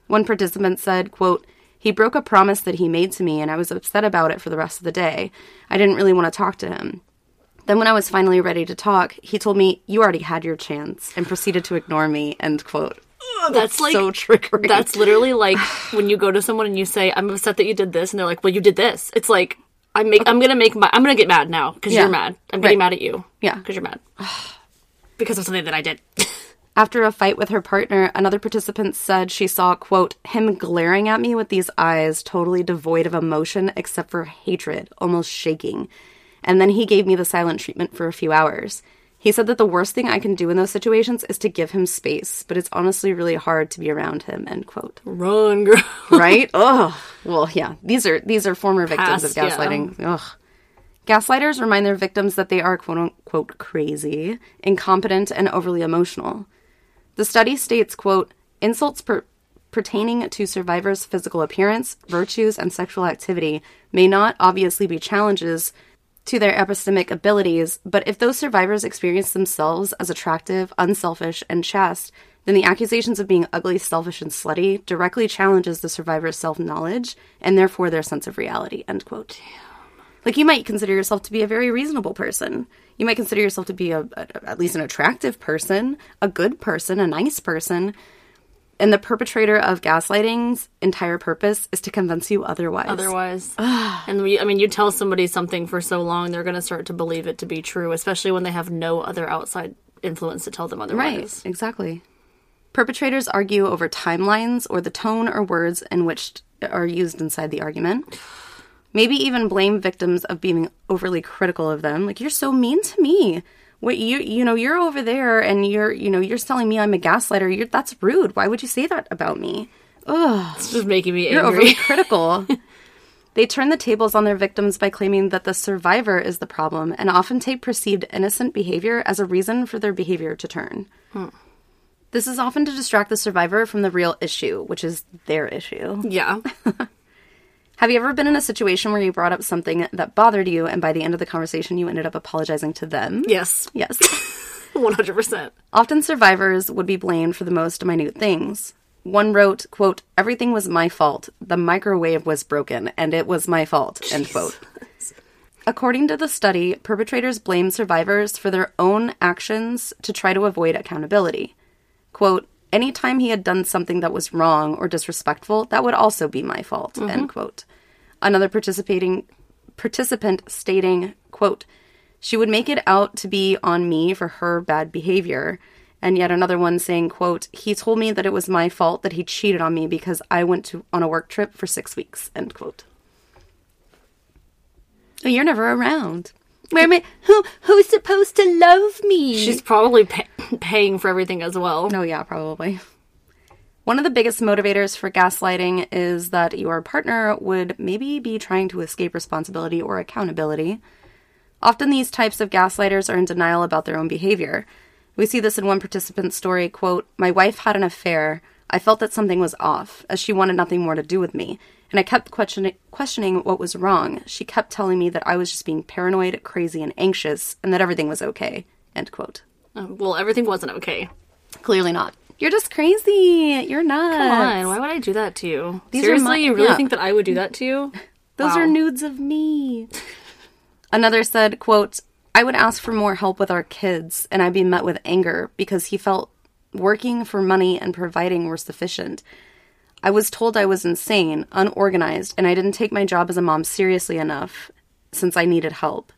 [0.09, 1.47] One participant said, quote,
[1.79, 4.41] he broke a promise that he made to me and I was upset about it
[4.41, 5.31] for the rest of the day.
[5.71, 7.03] I didn't really want to talk to him.
[7.67, 10.57] Then when I was finally ready to talk, he told me, you already had your
[10.57, 12.99] chance and proceeded to ignore me, end quote.
[13.53, 14.67] That's like so triggering.
[14.67, 15.59] That's literally like
[15.93, 18.19] when you go to someone and you say, "I'm upset that you did this," and
[18.19, 19.57] they're like, "Well, you did this." It's like
[19.95, 22.01] I'm make I'm gonna make my I'm gonna get mad now because Yeah.
[22.03, 22.37] you're mad.
[22.53, 22.85] I'm getting Right.
[22.87, 23.25] mad at you.
[23.41, 23.55] Yeah.
[23.57, 24.01] because you're mad
[25.19, 26.01] because of something that I did.
[26.79, 31.21] After a fight with her partner, another participant said she saw, quote, him glaring at
[31.21, 35.89] me with these eyes totally devoid of emotion except for hatred, almost shaking.
[36.45, 38.85] And then he gave me the silent treatment for a few hours.
[39.19, 41.73] He said that the worst thing I can do in those situations is to give
[41.73, 45.01] him space, but it's honestly really hard to be around him, end quote.
[45.05, 45.83] Run, girl.
[46.13, 46.49] Right?
[46.55, 46.95] Ugh.
[47.25, 47.75] Well, yeah.
[47.83, 49.51] These are these are former victims of Past, yeah.
[49.51, 49.99] gaslighting.
[49.99, 50.23] Ugh.
[51.09, 56.47] Gaslighters remind their victims that they are quote unquote crazy, incompetent, and overly emotional.
[57.19, 59.25] The study states, quote, insults per-
[59.73, 65.73] pertaining to survivors' physical appearance, virtues, and sexual activity may not obviously be challenges
[66.27, 72.13] to their epistemic abilities, but if those survivors experience themselves as attractive, unselfish, and chaste,
[72.45, 77.59] then the accusations of being ugly, selfish, and slutty directly challenges the survivor's self-knowledge and
[77.59, 78.85] therefore their sense of reality.
[78.87, 79.41] End quote.
[80.25, 82.67] Like you might consider yourself to be a very reasonable person.
[82.97, 86.61] You might consider yourself to be a, a at least an attractive person, a good
[86.61, 87.95] person, a nice person.
[88.81, 92.87] And the perpetrator of gaslighting's entire purpose is to convince you otherwise.
[92.89, 96.87] Otherwise, and we, I mean, you tell somebody something for so long, they're gonna start
[96.87, 100.51] to believe it to be true, especially when they have no other outside influence to
[100.51, 101.05] tell them otherwise.
[101.05, 101.43] Right, otherwise.
[101.45, 102.03] exactly.
[102.73, 107.63] Perpetrators argue over timelines or the tone or words in which are used inside the
[107.63, 108.21] argument.
[108.99, 112.05] Maybe even blame victims of being overly critical of them.
[112.07, 113.43] Like you're so mean to me.
[113.81, 116.95] What you you know you're over there and you're you know you're telling me I'm
[116.95, 117.49] a gaslighter.
[117.57, 118.35] You're, that's rude.
[118.35, 119.71] Why would you say that about me?
[120.09, 120.55] Ugh.
[120.57, 121.59] It's just making me You're angry.
[121.59, 122.47] overly critical.
[123.35, 126.93] they turn the tables on their victims by claiming that the survivor is the problem
[126.99, 130.87] and often take perceived innocent behavior as a reason for their behavior to turn.
[131.13, 131.29] Hmm.
[132.11, 136.03] This is often to distract the survivor from the real issue, which is their issue.
[136.09, 136.41] yeah,
[137.79, 140.67] Have you ever been in a situation where you brought up something that bothered you
[140.67, 143.23] and by the end of the conversation you ended up apologizing to them?
[143.29, 143.97] yes, Yes.
[144.73, 145.53] one hundred percent.
[145.73, 148.75] Often survivors would be blamed for the most minute things.
[149.05, 151.29] One wrote, quote, everything was my fault.
[151.41, 154.59] The microwave was broken and it was my fault, end quote.
[155.65, 160.75] According to the study, perpetrators blame survivors for their own actions to try to avoid
[160.75, 161.55] accountability.
[162.13, 166.43] Quote, anytime he had done something that was wrong or disrespectful, that would also be
[166.43, 167.11] my fault, mm-hmm.
[167.11, 167.65] end quote.
[168.21, 169.27] Another participating
[169.77, 171.65] participant stating, quote,
[172.21, 175.59] she would make it out to be on me for her bad behavior.
[176.03, 179.15] And yet another one saying, quote, he told me that it was my fault that
[179.15, 182.31] he cheated on me because I went to on a work trip for six weeks,
[182.35, 182.85] end quote.
[185.25, 186.33] Oh, you're never around.
[186.71, 187.03] Where am I?
[187.23, 189.37] Who who's supposed to love me?
[189.39, 190.28] She's probably pay-
[190.61, 191.89] paying for everything as well.
[191.95, 192.81] Oh, yeah, probably.
[193.85, 198.69] One of the biggest motivators for gaslighting is that your partner would maybe be trying
[198.69, 200.81] to escape responsibility or accountability.
[201.63, 204.67] Often these types of gaslighters are in denial about their own behavior.
[205.17, 208.43] We see this in one participant's story, quote, "My wife had an affair.
[208.71, 211.59] I felt that something was off, as she wanted nothing more to do with me,
[211.91, 214.21] and I kept questioning questioning what was wrong.
[214.27, 217.81] She kept telling me that I was just being paranoid, crazy, and anxious, and that
[217.81, 219.43] everything was okay." End quote.
[219.79, 221.09] Um, well, everything wasn't okay.
[221.63, 222.15] Clearly not.
[222.39, 223.67] You're just crazy.
[223.69, 224.13] You're not.
[224.13, 225.81] Come on, why would I do that to you?
[225.91, 226.77] These are Seriously, my- you really yeah.
[226.77, 227.93] think that I would do that to you?
[228.37, 228.61] Those Wow.
[228.61, 229.89] are nudes of me.
[230.93, 232.01] Another said, quote,
[232.35, 235.51] I would ask for more help with our kids, and I'd be met with anger
[235.57, 236.31] because he felt
[236.73, 239.23] working for money and providing were sufficient.
[240.03, 243.43] I was told I was insane, unorganized, and I didn't take my job as a
[243.43, 244.71] mom seriously enough
[245.11, 246.13] since I needed help.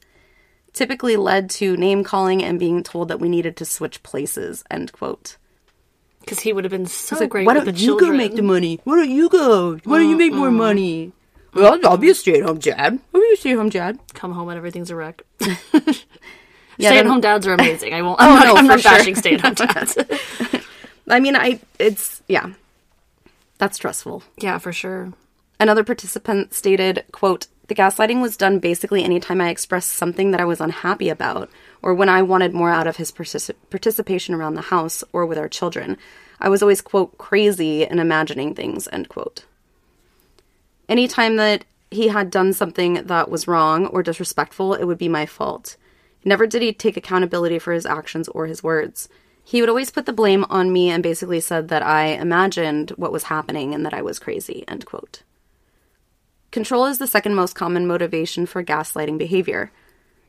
[0.73, 4.63] Typically led to name calling and being told that we needed to switch places.
[4.71, 5.37] End quote.
[6.21, 8.11] Because he would have been so Like, great why with don't the you children.
[8.13, 8.81] go make the money?
[8.85, 9.79] Why don't you go?
[9.85, 10.57] Why don't you make more mm-hmm.
[10.57, 11.13] money?
[11.55, 13.01] Well, I'll be a stay-at-home dad.
[13.13, 13.99] I'll be a stay-at-home dad.
[14.15, 15.23] Come home and everything's a wreck.
[16.79, 17.93] Yeah, stay-at-home dads are amazing.
[17.93, 18.19] I won't.
[18.21, 18.91] Oh, I'm Oh, not, no, I'm for not sure.
[18.93, 19.99] bashing stay-at-home dads.
[21.09, 22.53] I mean, I it's yeah,
[23.59, 24.23] that's stressful.
[24.39, 25.13] yeah, for sure.
[25.59, 30.45] Another participant stated, quote, the gaslighting was done basically anytime I expressed something that I
[30.45, 31.49] was unhappy about,
[31.83, 35.39] or when I wanted more out of his particip- participation around the house or with
[35.39, 35.97] our children.
[36.41, 39.45] I was always, quote, crazy and imagining things, end quote.
[40.89, 45.25] Anytime that he had done something that was wrong or disrespectful, it would be my
[45.25, 45.77] fault.
[46.25, 49.09] Never did he take accountability for his actions or his words.
[49.45, 53.13] He would always put the blame on me and basically said that I imagined what
[53.13, 55.23] was happening and that I was crazy, end quote.
[56.51, 59.71] Control is the second most common motivation for gaslighting behavior.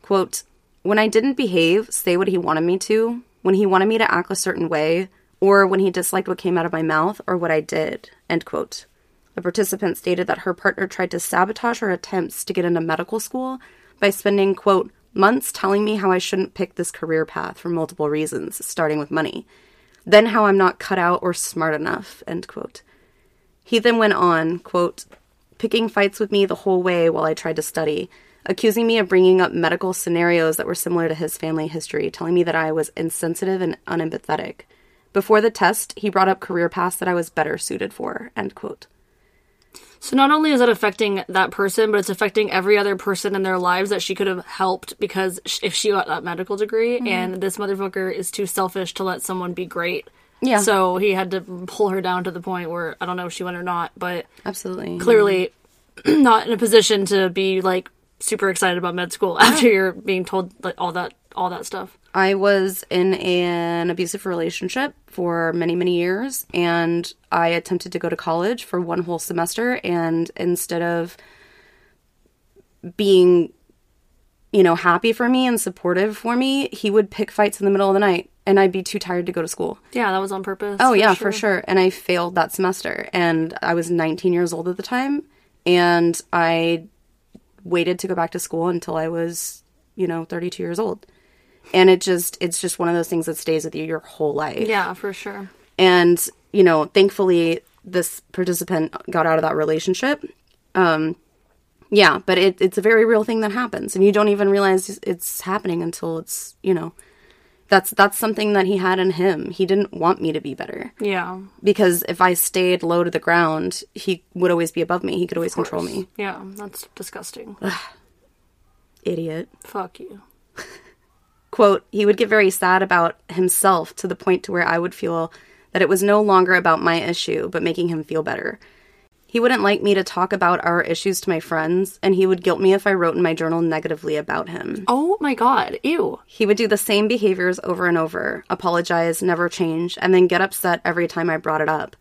[0.03, 0.43] Quote,
[0.83, 4.11] when I didn't behave, say what he wanted me to, when he wanted me to
[4.11, 7.37] act a certain way, or when he disliked what came out of my mouth or
[7.37, 8.85] what I did, end quote.
[9.35, 13.19] A participant stated that her partner tried to sabotage her attempts to get into medical
[13.19, 13.59] school
[13.99, 18.09] by spending, quote, months telling me how I shouldn't pick this career path for multiple
[18.09, 19.47] reasons, starting with money.
[20.05, 22.83] Then how I'm not cut out or smart enough, end quote.
[23.63, 25.05] He then went on, quote,
[25.61, 28.09] picking fights with me the whole way while I tried to study,
[28.47, 32.33] accusing me of bringing up medical scenarios that were similar to his family history, telling
[32.33, 34.61] me that I was insensitive and unempathetic.
[35.13, 38.55] Before the test, he brought up career paths that I was better suited for, end
[38.55, 38.87] quote.
[39.99, 43.43] So not only is it affecting that person, but it's affecting every other person in
[43.43, 47.07] their lives that she could have helped because if she got that medical degree, Mm-hmm.
[47.07, 50.09] and this motherfucker is too selfish to let someone be great.
[50.41, 50.59] Yeah.
[50.59, 53.33] So he had to pull her down to the point where I don't know if
[53.33, 54.97] she went or not, but Absolutely.
[54.97, 55.53] clearly
[56.05, 60.25] not in a position to be like super excited about med school after you're being
[60.25, 61.97] told like all that all that stuff.
[62.13, 68.09] I was in an abusive relationship for many, many years, and I attempted to go
[68.09, 69.79] to college for one whole semester.
[69.83, 71.15] And instead of
[72.97, 73.53] being,
[74.51, 77.71] you know, happy for me and supportive for me, he would pick fights in the
[77.71, 79.79] middle of the night, and I'd be too tired to go to school.
[79.93, 80.77] Yeah, that was on purpose.
[80.79, 81.63] Oh, yeah, for sure.
[81.67, 85.23] And I failed that semester, and I was 19 years old at the time,
[85.65, 86.85] and I
[87.63, 89.63] waited to go back to school until I was,
[89.95, 91.05] you know, 32 years old.
[91.73, 94.33] And it just, it's just one of those things that stays with you your whole
[94.33, 94.67] life.
[94.67, 95.49] Yeah, for sure.
[95.77, 100.25] And, you know, thankfully, this participant got out of that relationship.
[100.75, 101.15] Um,
[101.91, 104.99] yeah, but it, it's a very real thing that happens, and you don't even realize
[105.03, 106.93] it's happening until it's, you know,
[107.67, 109.51] that's that's something that he had in him.
[109.51, 111.39] He didn't want me to be better Yeah.
[111.63, 115.17] because if I stayed low to the ground, he would always be above me.
[115.19, 116.07] He could always control me.
[116.17, 117.55] Yeah, that's disgusting.
[119.03, 119.49] Idiot.
[119.63, 120.21] Fuck you.
[121.51, 124.95] quote he would get very sad about himself to the point to where i would
[124.95, 125.31] feel
[125.73, 128.57] that it was no longer about my issue but making him feel better
[129.33, 132.43] he wouldn't like me to talk about our issues to my friends and he would
[132.43, 135.79] guilt me if i wrote in my journal negatively about him Oh my god.
[135.83, 136.19] Ew.
[136.25, 140.41] he would do the same behaviors over and over apologize never change and then get
[140.41, 141.95] upset every time i brought it up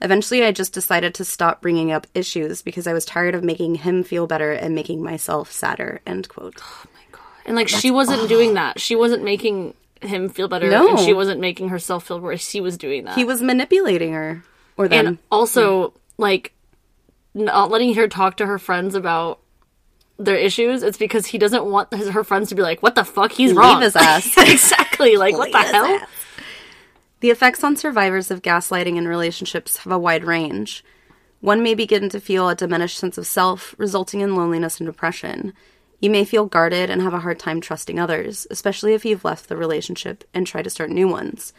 [0.00, 3.74] eventually i just decided to stop bringing up issues because i was tired of making
[3.76, 7.20] him feel better and making myself sadder end quote Oh my god.
[7.46, 8.80] And like she wasn't doing that.
[8.80, 10.70] She wasn't making him feel better.
[10.70, 10.90] No.
[10.90, 12.46] And she wasn't making herself feel worse.
[12.48, 13.14] She was doing that.
[13.16, 14.42] he was manipulating her
[14.76, 16.52] or them and also like
[17.34, 19.40] not letting her talk to her friends about
[20.18, 20.82] their issues.
[20.82, 23.32] It's because he doesn't want his, her friends to be like, "What the fuck?
[23.32, 24.36] He's wrong." his ass.
[24.36, 25.16] exactly.
[25.16, 25.86] Like, what the hell?
[25.86, 26.08] ass.
[27.20, 30.84] The effects on survivors of gaslighting in relationships have a wide range.
[31.40, 35.54] One may begin to feel a diminished sense of self, resulting in loneliness and depression.
[36.00, 39.48] You may feel guarded and have a hard time trusting others, especially if you've left
[39.48, 41.52] the relationship and try to start new ones.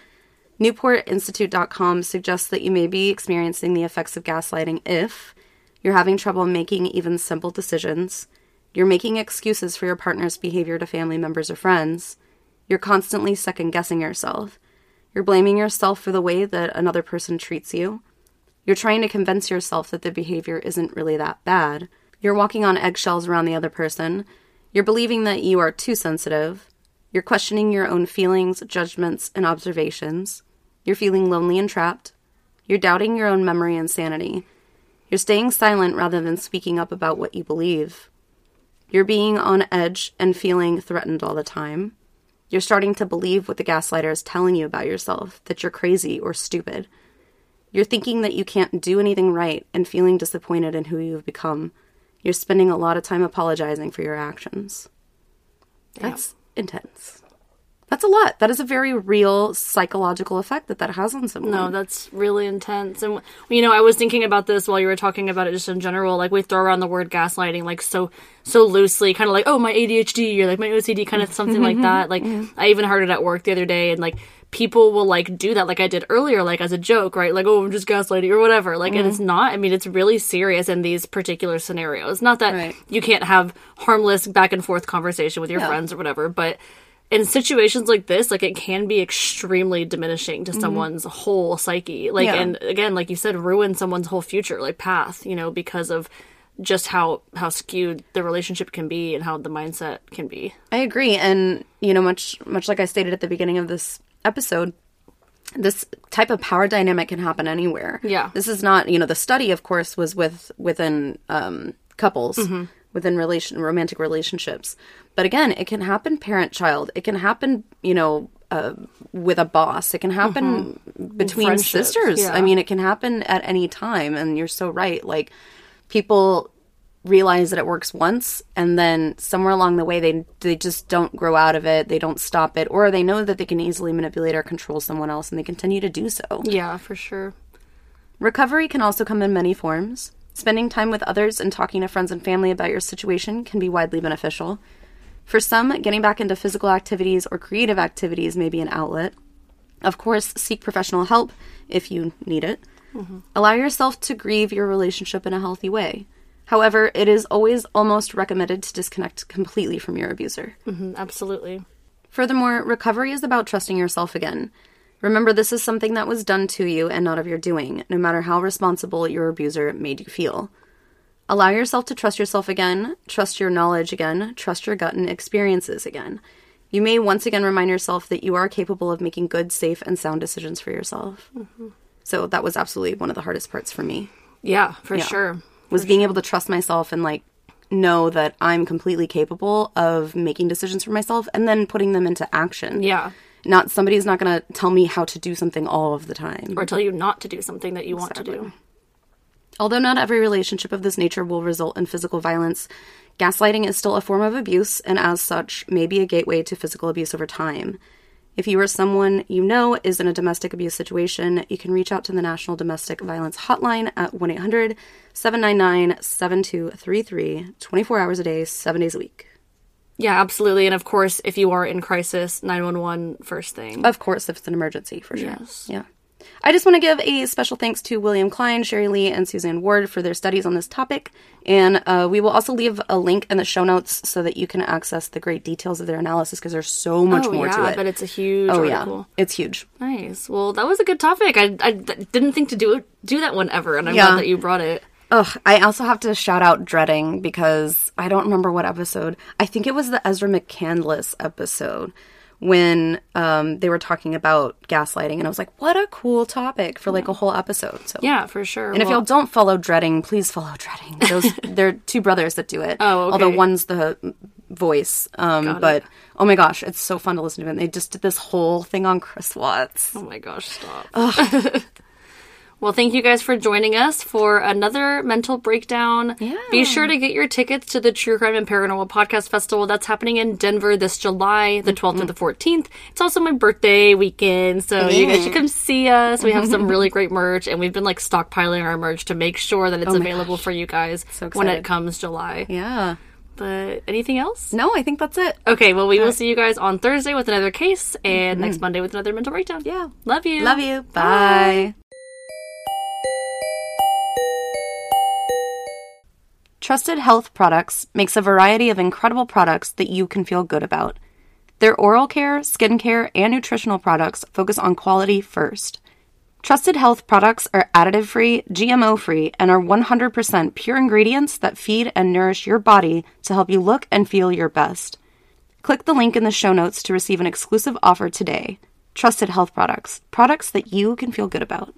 [0.59, 5.33] NewportInstitute.com suggests that you may be experiencing the effects of gaslighting if
[5.81, 8.27] you're having trouble making even simple decisions,
[8.73, 12.17] you're making excuses for your partner's behavior to family members or friends,
[12.67, 14.59] you're constantly second guessing yourself,
[15.13, 18.01] you're blaming yourself for the way that another person treats you,
[18.65, 21.89] you're trying to convince yourself that the behavior isn't really that bad,
[22.19, 24.25] you're walking on eggshells around the other person,
[24.71, 26.67] you're believing that you are too sensitive,
[27.11, 30.43] you're questioning your own feelings, judgments, and observations.
[30.85, 32.13] You're feeling lonely and trapped.
[32.65, 34.47] You're doubting your own memory and sanity.
[35.11, 38.09] You're staying silent rather than speaking up about what you believe.
[38.89, 41.97] You're being on edge and feeling threatened all the time.
[42.49, 46.17] You're starting to believe what the gaslighter is telling you about yourself that you're crazy
[46.17, 46.87] or stupid.
[47.71, 51.73] You're thinking that you can't do anything right and feeling disappointed in who you've become.
[52.21, 54.87] You're spending a lot of time apologizing for your actions.
[55.99, 57.20] That's intense.
[57.91, 58.39] That's a lot.
[58.39, 61.51] That is a very real psychological effect that that has on someone.
[61.51, 63.03] No, that's really intense.
[63.03, 65.67] And you know, I was thinking about this while you were talking about it, just
[65.67, 66.15] in general.
[66.15, 68.09] Like we throw around the word gaslighting like so
[68.43, 71.61] so loosely, kind of like oh my ADHD or like my OCD, kind of something
[71.61, 72.09] like that.
[72.09, 72.23] Like
[72.55, 74.15] I even heard it at work the other day, and like
[74.51, 77.35] people will like do that, like I did earlier, like as a joke, right?
[77.35, 78.77] Like oh I'm just gaslighting or whatever.
[78.77, 79.25] Like and it's mm-hmm.
[79.25, 79.51] not.
[79.51, 82.21] I mean, it's really serious in these particular scenarios.
[82.21, 82.75] Not that Right.
[82.87, 85.67] you can't have harmless back and forth conversation with your Yeah.
[85.67, 86.55] friends or whatever, but
[87.11, 92.09] in situations like this, like it can be extremely diminishing to someone's whole psyche.
[92.09, 92.35] Like, Mm-hmm.
[92.35, 92.41] Yeah.
[92.41, 96.09] and again, like you said, ruin someone's whole future, like path, you know, because of
[96.61, 100.53] just how how skewed the relationship can be and how the mindset can be.
[100.71, 103.99] I agree, and you know, much much like I stated at the beginning of this
[104.25, 104.73] episode,
[105.55, 107.99] this type of power dynamic can happen anywhere.
[108.03, 108.29] Yeah.
[108.33, 112.37] this is not you know the study, of course, was with within um, couples
[112.93, 114.75] within relation romantic relationships,
[115.15, 116.91] but again, it can happen parent child.
[116.95, 118.29] It can happen you know.
[118.51, 118.73] Uh,
[119.13, 120.77] with a boss, it can happen
[121.15, 122.19] between sisters.
[122.19, 122.33] yeah.
[122.33, 125.01] I mean, it can happen at any time, and you're so right.
[125.05, 125.31] Like,
[125.87, 126.51] people
[127.05, 131.15] realize that it works once and then somewhere along the way they they just don't
[131.15, 133.91] grow out of it they don't stop it or they know that they can easily
[133.91, 137.33] manipulate or control someone else and they continue to do so Yeah, for sure.
[138.19, 142.11] recovery can also come in many forms spending time with others and talking to friends
[142.11, 144.59] and family about your situation can be widely beneficial
[145.25, 149.13] for some getting back into physical activities or creative activities may be an outlet
[149.81, 151.31] of course seek professional help
[151.69, 152.59] if you need it
[153.35, 156.05] allow yourself to grieve your relationship in a healthy way
[156.51, 160.57] However, it is always almost recommended to disconnect completely from your abuser.
[160.67, 161.63] Mhm, absolutely.
[162.09, 164.51] Furthermore, recovery is about trusting yourself again.
[165.01, 167.97] Remember, this is something that was done to you and not of your doing, no
[167.97, 170.49] matter how responsible your abuser made you feel.
[171.27, 175.85] Allow yourself to trust yourself again, trust your knowledge again, trust your gut and experiences
[175.85, 176.19] again.
[176.69, 179.97] You may once again remind yourself that you are capable of making good, safe, and
[179.97, 181.29] sound decisions for yourself.
[181.37, 181.69] Mm-hmm.
[182.03, 184.09] So that was absolutely one of the hardest parts for me
[184.41, 185.41] Yeah, for sure.
[185.69, 187.23] was being able to trust myself and like
[187.69, 192.27] know that I'm completely capable of making decisions for myself and then putting them into
[192.35, 192.83] action.
[192.83, 193.11] Yeah.
[193.45, 196.53] Not somebody's not going to tell me how to do something all of the time.
[196.57, 198.53] Or tell you not to do something that you want to do.
[199.59, 202.67] Although not every relationship of this nature will result in physical violence,
[203.19, 206.55] gaslighting is still a form of abuse and as such may be a gateway to
[206.55, 207.77] physical abuse over time.
[208.37, 211.91] If you or someone you know is in a domestic abuse situation, you can reach
[211.91, 214.77] out to the National Domestic Violence Hotline at 1 800
[215.13, 219.30] 799 7233, 24 hours a day, 7 days a week.
[220.01, 220.65] Yeah, absolutely.
[220.65, 223.85] And of course, if you are in crisis, 911 first thing.
[223.85, 225.29] Of course, if it's an emergency, for sure.
[225.39, 225.67] Yes.
[225.69, 225.83] Yeah.
[226.43, 229.61] I just want to give a special thanks to William Klein, Sherry Lee, and Suzanne
[229.61, 231.11] Ward for their studies on this topic.
[231.45, 234.47] And uh, we will also leave a link in the show notes so that you
[234.47, 237.57] can access the great details of their analysis because there's so much oh, more yeah,
[237.57, 237.75] to it.
[237.75, 239.07] but it's a huge oh, article.
[239.17, 239.23] yeah.
[239.23, 239.67] It's huge.
[239.79, 240.29] Nice.
[240.29, 241.37] Well, that was a good topic.
[241.37, 244.07] I, I didn't think to do do that one ever, and I'm Yeah.
[244.07, 244.83] glad that you brought it.
[245.11, 249.17] Ugh, I also have to shout out Dreading because I don't remember what episode.
[249.39, 251.91] I think it was the Ezra McCandless episode
[252.39, 256.79] when um, they were talking about gaslighting, and I was like, what a cool topic
[256.79, 257.87] for like a whole episode.
[257.87, 258.71] So Yeah, for sure.
[258.71, 260.97] And if y'all don't follow Dreading, please follow Dreading.
[261.09, 262.77] Those they're two brothers that do it.
[262.79, 263.11] Oh, okay.
[263.13, 264.15] Although one's the
[264.49, 265.83] voice, um, but
[266.17, 267.47] oh my gosh, it's so fun to listen to.
[267.47, 267.57] them.
[267.57, 269.95] they just did this whole thing on Chris Watts.
[269.95, 270.87] Oh my gosh, stop.
[272.61, 276.15] well, thank you guys for joining us for another mental breakdown.
[276.19, 276.37] Yeah.
[276.51, 279.65] Be sure to get your tickets to the True Crime and Paranormal Podcast Festival.
[279.65, 282.59] That's happening in Denver this July, the 12th to the mm-hmm.
[282.59, 282.67] 14th.
[282.91, 286.23] It's also my birthday weekend, so you guys should come see us.
[286.23, 289.37] We have some really great merch, and we've been like stockpiling our merch to make
[289.37, 292.45] sure that it's oh available for you guys So when it comes July.
[292.47, 292.97] Yeah.
[293.37, 294.53] But anything else?
[294.53, 295.35] No, I think that's it.
[295.47, 298.65] Okay, well, we will see you guys on Thursday with another case and next mm-hmm.
[298.65, 299.63] Monday with another mental breakdown.
[299.65, 299.89] Yeah.
[300.05, 300.43] Love you.
[300.43, 300.83] Love you.
[300.83, 301.73] Bye.
[306.61, 310.99] Trusted Health Products makes a variety of incredible products that you can feel good about.
[311.57, 315.79] Their oral care, skincare, and nutritional products focus on quality first.
[316.43, 321.91] Trusted Health products are additive free, GMO free, and are 100% pure ingredients that feed
[321.95, 324.99] and nourish your body to help you look and feel your best.
[325.63, 328.59] Click the link in the show notes to receive an exclusive offer today.
[328.93, 331.73] Trusted Health Products, products that you can feel good about.